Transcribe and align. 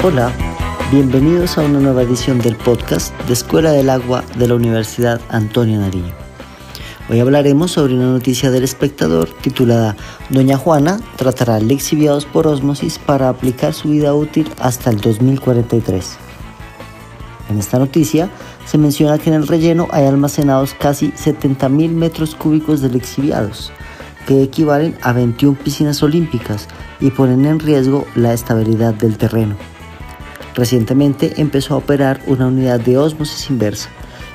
Hola, 0.00 0.32
bienvenidos 0.92 1.58
a 1.58 1.62
una 1.62 1.80
nueva 1.80 2.02
edición 2.02 2.38
del 2.38 2.54
podcast 2.54 3.12
de 3.22 3.32
Escuela 3.32 3.72
del 3.72 3.90
Agua 3.90 4.22
de 4.36 4.46
la 4.46 4.54
Universidad 4.54 5.20
Antonio 5.28 5.80
Nariño. 5.80 6.14
Hoy 7.10 7.18
hablaremos 7.18 7.72
sobre 7.72 7.94
una 7.94 8.12
noticia 8.12 8.52
del 8.52 8.62
espectador 8.62 9.28
titulada 9.40 9.96
Doña 10.30 10.56
Juana 10.56 11.00
tratará 11.16 11.58
lexiviados 11.58 12.26
por 12.26 12.46
osmosis 12.46 13.00
para 13.00 13.28
aplicar 13.28 13.74
su 13.74 13.88
vida 13.88 14.14
útil 14.14 14.48
hasta 14.60 14.90
el 14.90 15.00
2043. 15.00 16.16
En 17.50 17.58
esta 17.58 17.80
noticia 17.80 18.30
se 18.66 18.78
menciona 18.78 19.18
que 19.18 19.30
en 19.30 19.34
el 19.34 19.48
relleno 19.48 19.88
hay 19.90 20.06
almacenados 20.06 20.74
casi 20.74 21.10
70.000 21.10 21.90
metros 21.90 22.36
cúbicos 22.36 22.80
de 22.82 22.90
lexiviados, 22.90 23.72
que 24.28 24.44
equivalen 24.44 24.96
a 25.02 25.12
21 25.12 25.58
piscinas 25.58 26.04
olímpicas 26.04 26.68
y 27.00 27.10
ponen 27.10 27.46
en 27.46 27.58
riesgo 27.58 28.06
la 28.14 28.32
estabilidad 28.32 28.94
del 28.94 29.18
terreno. 29.18 29.56
Recientemente 30.58 31.34
empezó 31.36 31.74
a 31.74 31.76
operar 31.76 32.20
una 32.26 32.48
unidad 32.48 32.80
de 32.80 32.98
ósmosis 32.98 33.48
inversa, 33.48 33.90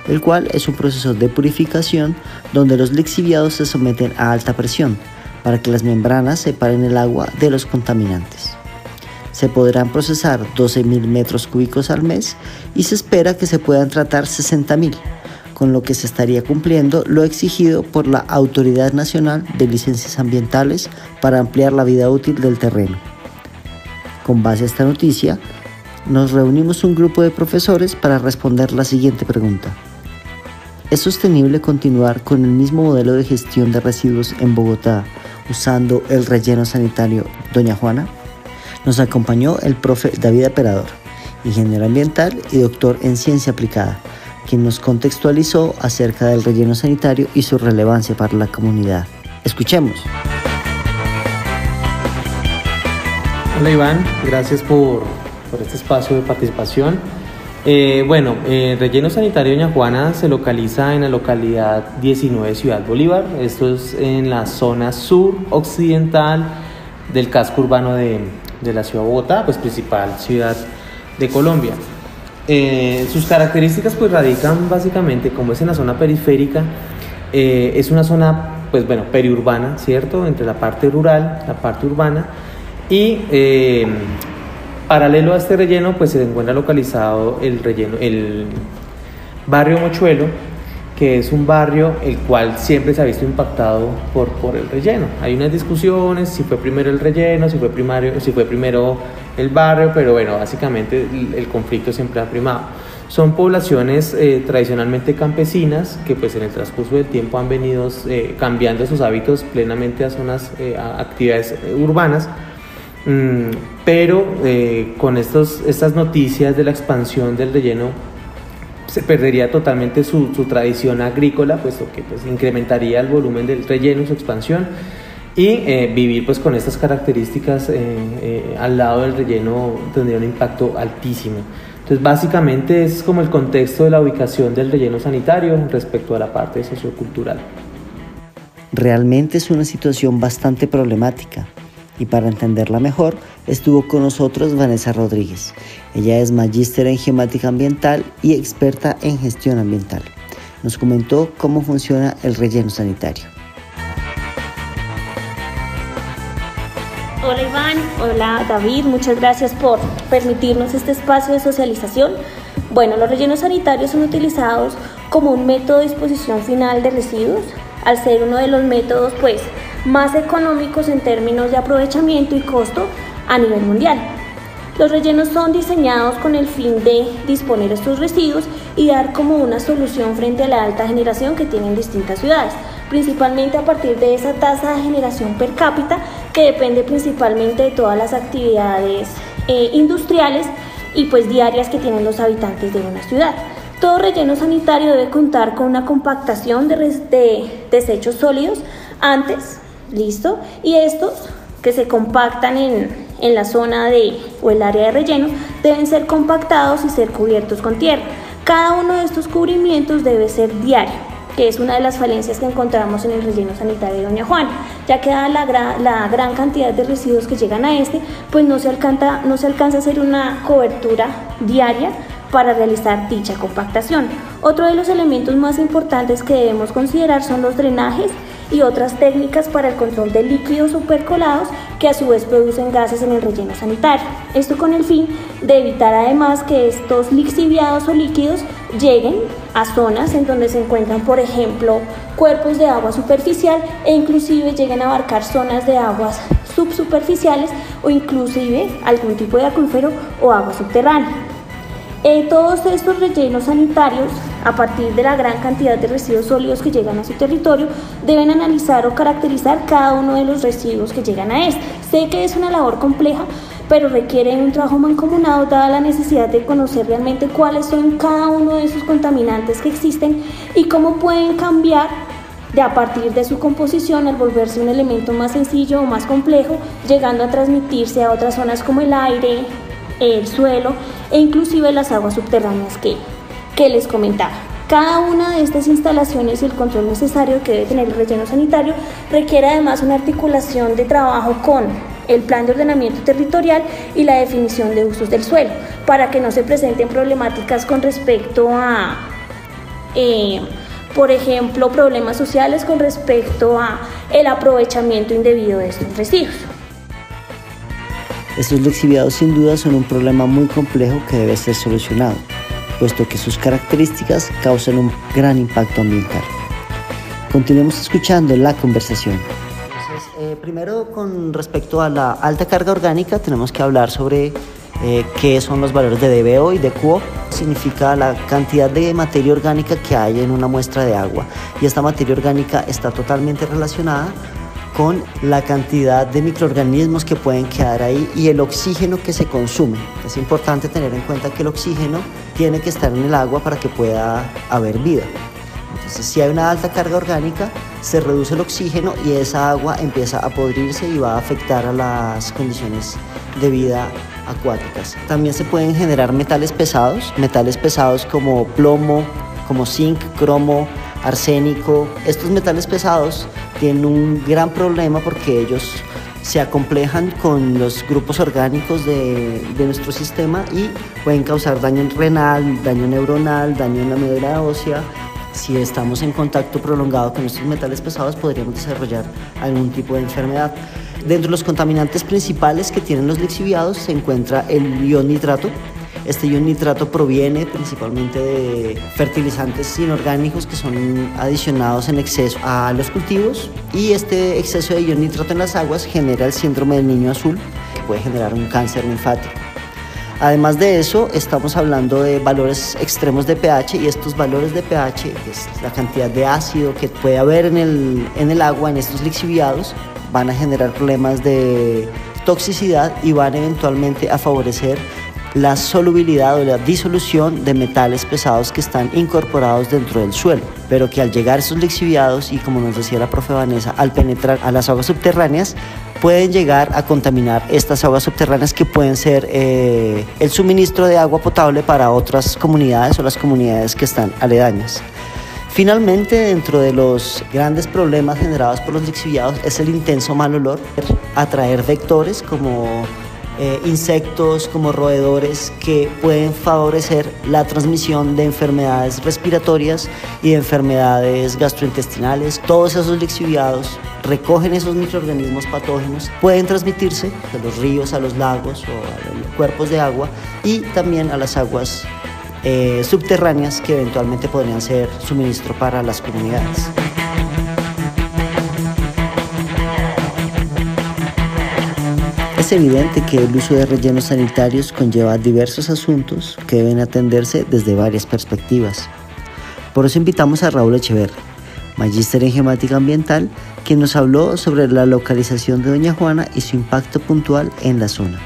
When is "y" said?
12.73-12.83, 42.51-42.59, 47.33-47.43, 82.89-83.19, 125.35-125.47, 141.99-142.05, 148.21-148.33, 172.35-172.41, 178.75-178.87, 190.95-191.05, 200.63-200.75, 206.83-206.89, 228.51-228.61, 270.55-270.65, 286.41-286.45, 293.93-294.03, 326.51-326.57, 331.61-331.65, 338.15-338.27, 349.05-349.11, 350.87-350.97, 370.53-370.69, 393.73-393.93, 403.75-403.87, 413.03-413.11, 422.31-422.37, 450.21-450.31, 460.43-460.59, 486.35-486.41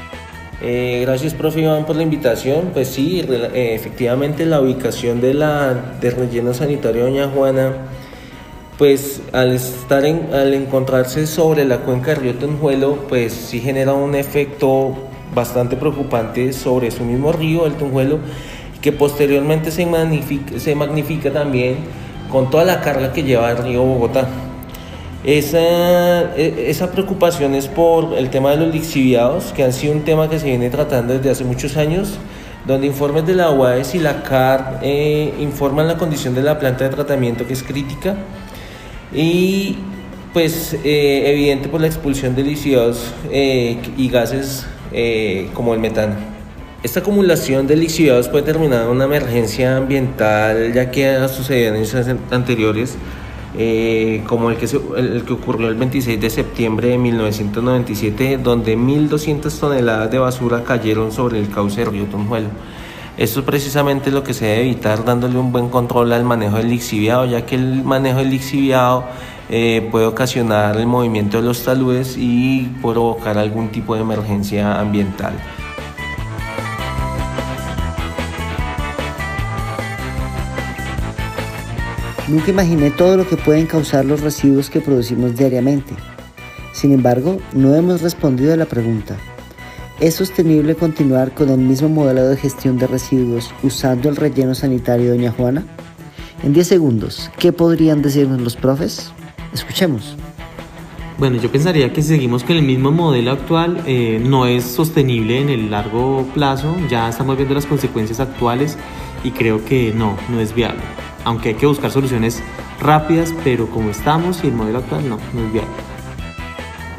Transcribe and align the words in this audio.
Eh, 0.60 1.00
gracias, 1.06 1.34
profe 1.34 1.60
Iván, 1.60 1.86
por 1.86 1.96
la 1.96 2.02
invitación. 2.02 2.70
Pues 2.72 2.88
sí, 2.88 3.20
eh, 3.20 3.74
efectivamente 3.74 4.44
la 4.44 4.60
ubicación 4.60 5.20
de 5.20 5.34
la, 5.34 5.96
del 6.00 6.12
relleno 6.12 6.52
sanitario 6.52 7.04
Doña 7.04 7.28
Juana 7.28 7.72
pues 8.78 9.20
al 9.32 9.52
estar 9.52 10.04
en, 10.04 10.32
al 10.32 10.54
encontrarse 10.54 11.26
sobre 11.26 11.64
la 11.64 11.78
cuenca 11.78 12.12
del 12.12 12.20
río 12.22 12.34
Tunjuelo, 12.34 13.08
pues 13.08 13.32
sí 13.32 13.60
genera 13.60 13.92
un 13.92 14.14
efecto 14.14 14.94
bastante 15.34 15.76
preocupante 15.76 16.52
sobre 16.52 16.92
su 16.92 17.04
mismo 17.04 17.32
río, 17.32 17.66
el 17.66 17.74
Tunjuelo, 17.74 18.20
que 18.80 18.92
posteriormente 18.92 19.72
se 19.72 19.84
magnifica, 19.84 21.32
también 21.32 21.78
con 22.30 22.50
toda 22.50 22.64
la 22.64 22.80
carga 22.80 23.12
que 23.12 23.24
lleva 23.24 23.50
el 23.50 23.58
río 23.58 23.82
Bogotá. 23.82 24.28
Esa, 25.24 26.36
e, 26.36 26.66
esa 26.68 26.92
preocupación 26.92 27.56
es 27.56 27.66
por 27.66 28.14
el 28.16 28.30
tema 28.30 28.52
de 28.52 28.58
los 28.58 28.72
lixiviados, 28.72 29.52
que 29.52 29.64
han 29.64 29.72
sido 29.72 29.92
un 29.92 30.02
tema 30.02 30.30
que 30.30 30.38
se 30.38 30.46
viene 30.46 30.70
tratando 30.70 31.14
desde 31.14 31.30
hace 31.30 31.42
muchos 31.42 31.76
años, 31.76 32.16
donde 32.64 32.86
informes 32.86 33.26
de 33.26 33.34
la 33.34 33.50
UAES 33.50 33.96
y 33.96 33.98
la 33.98 34.22
CAR 34.22 34.78
eh, 34.82 35.34
informan 35.40 35.88
la 35.88 35.96
condición 35.96 36.34
de 36.36 36.42
la 36.42 36.60
planta 36.60 36.84
de 36.84 36.90
tratamiento 36.90 37.44
que 37.44 37.54
es 37.54 37.64
crítica 37.64 38.14
y 39.12 39.76
pues 40.32 40.74
eh, 40.84 41.22
evidente 41.26 41.68
por 41.68 41.80
la 41.80 41.86
expulsión 41.86 42.34
de 42.34 42.42
lixiviados 42.42 43.12
eh, 43.30 43.78
y 43.96 44.08
gases 44.08 44.66
eh, 44.92 45.48
como 45.54 45.74
el 45.74 45.80
metano. 45.80 46.14
Esta 46.82 47.00
acumulación 47.00 47.66
de 47.66 47.76
lixiviados 47.76 48.28
puede 48.28 48.44
terminar 48.44 48.84
en 48.84 48.88
una 48.88 49.04
emergencia 49.04 49.76
ambiental 49.76 50.72
ya 50.72 50.90
que 50.90 51.08
ha 51.08 51.28
sucedido 51.28 51.74
en 51.74 51.74
años 51.76 51.94
anteriores 52.30 52.96
como 54.28 54.50
el 54.50 54.56
que, 54.56 54.66
el 54.96 55.24
que 55.26 55.32
ocurrió 55.32 55.68
el 55.68 55.74
26 55.74 56.20
de 56.20 56.30
septiembre 56.30 56.88
de 56.90 56.98
1997 56.98 58.38
donde 58.40 58.76
1.200 58.76 59.58
toneladas 59.58 60.10
de 60.12 60.18
basura 60.18 60.62
cayeron 60.62 61.10
sobre 61.10 61.40
el 61.40 61.50
cauce 61.50 61.80
del 61.80 61.90
río 61.90 62.04
Tonjuelo. 62.04 62.50
Esto 63.18 63.40
es 63.40 63.46
precisamente 63.46 64.12
lo 64.12 64.22
que 64.22 64.32
se 64.32 64.46
debe 64.46 64.60
evitar 64.60 65.04
dándole 65.04 65.36
un 65.38 65.50
buen 65.50 65.70
control 65.70 66.12
al 66.12 66.22
manejo 66.22 66.58
del 66.58 66.68
lixiviado, 66.68 67.24
ya 67.24 67.44
que 67.44 67.56
el 67.56 67.82
manejo 67.82 68.20
del 68.20 68.30
lixiviado 68.30 69.06
eh, 69.50 69.88
puede 69.90 70.06
ocasionar 70.06 70.76
el 70.76 70.86
movimiento 70.86 71.38
de 71.38 71.42
los 71.42 71.64
taludes 71.64 72.16
y 72.16 72.68
provocar 72.80 73.36
algún 73.36 73.70
tipo 73.70 73.96
de 73.96 74.02
emergencia 74.02 74.78
ambiental. 74.78 75.32
Nunca 82.28 82.52
imaginé 82.52 82.92
todo 82.92 83.16
lo 83.16 83.28
que 83.28 83.36
pueden 83.36 83.66
causar 83.66 84.04
los 84.04 84.20
residuos 84.20 84.70
que 84.70 84.80
producimos 84.80 85.34
diariamente. 85.34 85.92
Sin 86.72 86.92
embargo, 86.92 87.38
no 87.52 87.74
hemos 87.74 88.00
respondido 88.00 88.52
a 88.52 88.56
la 88.56 88.66
pregunta. 88.66 89.16
¿Es 90.00 90.14
sostenible 90.14 90.76
continuar 90.76 91.34
con 91.34 91.48
el 91.48 91.58
mismo 91.58 91.88
modelo 91.88 92.28
de 92.28 92.36
gestión 92.36 92.78
de 92.78 92.86
residuos 92.86 93.52
usando 93.64 94.08
el 94.08 94.14
relleno 94.14 94.54
sanitario 94.54 95.10
Doña 95.10 95.32
Juana? 95.32 95.64
En 96.44 96.52
10 96.52 96.68
segundos, 96.68 97.32
¿qué 97.36 97.52
podrían 97.52 98.00
decirnos 98.00 98.40
los 98.40 98.54
profes? 98.54 99.10
Escuchemos. 99.52 100.14
Bueno, 101.18 101.38
yo 101.38 101.50
pensaría 101.50 101.92
que 101.92 102.00
si 102.02 102.10
seguimos 102.10 102.44
con 102.44 102.54
el 102.54 102.62
mismo 102.62 102.92
modelo 102.92 103.32
actual, 103.32 103.82
eh, 103.86 104.22
no 104.24 104.46
es 104.46 104.62
sostenible 104.62 105.40
en 105.40 105.48
el 105.48 105.68
largo 105.68 106.24
plazo. 106.32 106.76
Ya 106.88 107.08
estamos 107.08 107.36
viendo 107.36 107.56
las 107.56 107.66
consecuencias 107.66 108.20
actuales 108.20 108.78
y 109.24 109.32
creo 109.32 109.64
que 109.64 109.92
no, 109.92 110.16
no 110.28 110.38
es 110.38 110.54
viable. 110.54 110.82
Aunque 111.24 111.48
hay 111.48 111.54
que 111.56 111.66
buscar 111.66 111.90
soluciones 111.90 112.40
rápidas, 112.80 113.34
pero 113.42 113.68
como 113.68 113.90
estamos 113.90 114.44
y 114.44 114.46
el 114.46 114.52
modelo 114.52 114.78
actual 114.78 115.08
no, 115.08 115.18
no 115.34 115.44
es 115.44 115.52
viable. 115.52 115.97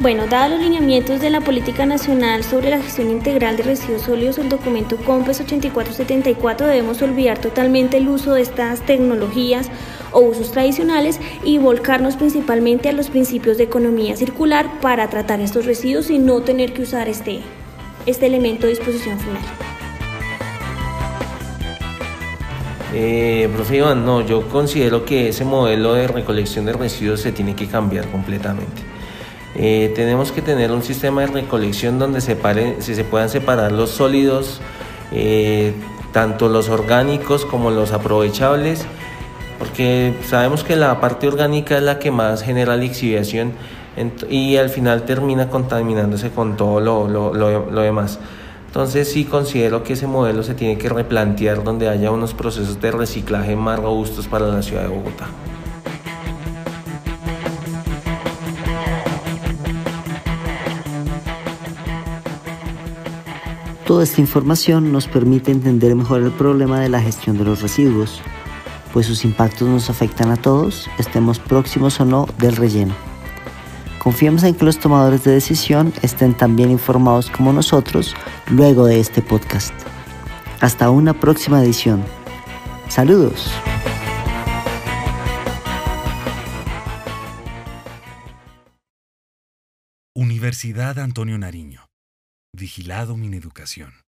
Bueno, 0.00 0.26
dados 0.26 0.52
los 0.52 0.60
lineamientos 0.60 1.20
de 1.20 1.28
la 1.28 1.42
Política 1.42 1.84
Nacional 1.84 2.42
sobre 2.42 2.70
la 2.70 2.80
Gestión 2.80 3.10
Integral 3.10 3.58
de 3.58 3.64
Residuos 3.64 4.00
Sólidos, 4.00 4.38
el 4.38 4.48
documento 4.48 4.96
COMPES 4.96 5.42
8474, 5.42 6.66
debemos 6.66 7.02
olvidar 7.02 7.38
totalmente 7.38 7.98
el 7.98 8.08
uso 8.08 8.32
de 8.32 8.40
estas 8.40 8.80
tecnologías 8.80 9.70
o 10.12 10.20
usos 10.20 10.52
tradicionales 10.52 11.20
y 11.44 11.58
volcarnos 11.58 12.16
principalmente 12.16 12.88
a 12.88 12.92
los 12.92 13.10
principios 13.10 13.58
de 13.58 13.64
economía 13.64 14.16
circular 14.16 14.80
para 14.80 15.10
tratar 15.10 15.40
estos 15.40 15.66
residuos 15.66 16.08
y 16.08 16.18
no 16.18 16.40
tener 16.40 16.72
que 16.72 16.80
usar 16.80 17.06
este, 17.06 17.42
este 18.06 18.24
elemento 18.24 18.62
de 18.62 18.70
disposición 18.70 19.18
final. 19.18 19.42
Eh, 22.94 23.50
profe 23.54 23.76
Iván, 23.76 24.06
no, 24.06 24.22
yo 24.22 24.48
considero 24.48 25.04
que 25.04 25.28
ese 25.28 25.44
modelo 25.44 25.92
de 25.92 26.08
recolección 26.08 26.64
de 26.64 26.72
residuos 26.72 27.20
se 27.20 27.32
tiene 27.32 27.54
que 27.54 27.66
cambiar 27.66 28.10
completamente. 28.10 28.99
Eh, 29.56 29.92
tenemos 29.96 30.32
que 30.32 30.42
tener 30.42 30.70
un 30.70 30.82
sistema 30.82 31.22
de 31.22 31.26
recolección 31.28 31.98
donde 31.98 32.20
se, 32.20 32.36
se 32.80 33.04
puedan 33.04 33.28
separar 33.28 33.72
los 33.72 33.90
sólidos, 33.90 34.60
eh, 35.12 35.72
tanto 36.12 36.48
los 36.48 36.68
orgánicos 36.68 37.44
como 37.44 37.70
los 37.70 37.92
aprovechables, 37.92 38.86
porque 39.58 40.14
sabemos 40.26 40.64
que 40.64 40.76
la 40.76 41.00
parte 41.00 41.28
orgánica 41.28 41.76
es 41.76 41.82
la 41.82 41.98
que 41.98 42.10
más 42.10 42.42
genera 42.42 42.76
lixiviación 42.76 43.52
y 44.30 44.56
al 44.56 44.70
final 44.70 45.02
termina 45.02 45.50
contaminándose 45.50 46.30
con 46.30 46.56
todo 46.56 46.80
lo, 46.80 47.08
lo 47.34 47.80
demás. 47.80 48.18
Entonces 48.70 49.10
sí 49.10 49.24
considero 49.24 49.82
que 49.82 49.94
ese 49.94 50.06
modelo 50.06 50.44
se 50.44 50.54
tiene 50.54 50.78
que 50.78 50.88
replantear 50.88 51.64
donde 51.64 51.88
haya 51.88 52.12
unos 52.12 52.34
procesos 52.34 52.80
de 52.80 52.92
reciclaje 52.92 53.56
más 53.56 53.80
robustos 53.80 54.28
para 54.28 54.46
la 54.46 54.62
ciudad 54.62 54.82
de 54.82 54.88
Bogotá. 54.88 55.26
Toda 63.90 64.04
esta 64.04 64.20
información 64.20 64.92
nos 64.92 65.08
permite 65.08 65.50
entender 65.50 65.96
mejor 65.96 66.22
el 66.22 66.30
problema 66.30 66.78
de 66.78 66.88
la 66.88 67.02
gestión 67.02 67.36
de 67.36 67.42
los 67.42 67.60
residuos, 67.60 68.22
pues 68.92 69.06
sus 69.06 69.24
impactos 69.24 69.66
nos 69.66 69.90
afectan 69.90 70.30
a 70.30 70.36
todos, 70.36 70.88
estemos 70.98 71.40
próximos 71.40 71.98
o 71.98 72.04
no 72.04 72.28
del 72.38 72.54
relleno. 72.54 72.94
Confiamos 73.98 74.44
en 74.44 74.54
que 74.54 74.64
los 74.64 74.78
tomadores 74.78 75.24
de 75.24 75.32
decisión 75.32 75.92
estén 76.02 76.36
tan 76.36 76.54
bien 76.54 76.70
informados 76.70 77.30
como 77.30 77.52
nosotros 77.52 78.14
luego 78.48 78.86
de 78.86 79.00
este 79.00 79.22
podcast. 79.22 79.74
Hasta 80.60 80.88
una 80.88 81.12
próxima 81.12 81.60
edición. 81.60 82.04
Saludos. 82.88 83.50
Universidad 90.14 91.00
Antonio 91.00 91.36
Nariño. 91.38 91.89
Vigilado 92.52 93.16
Mineducación. 93.16 94.09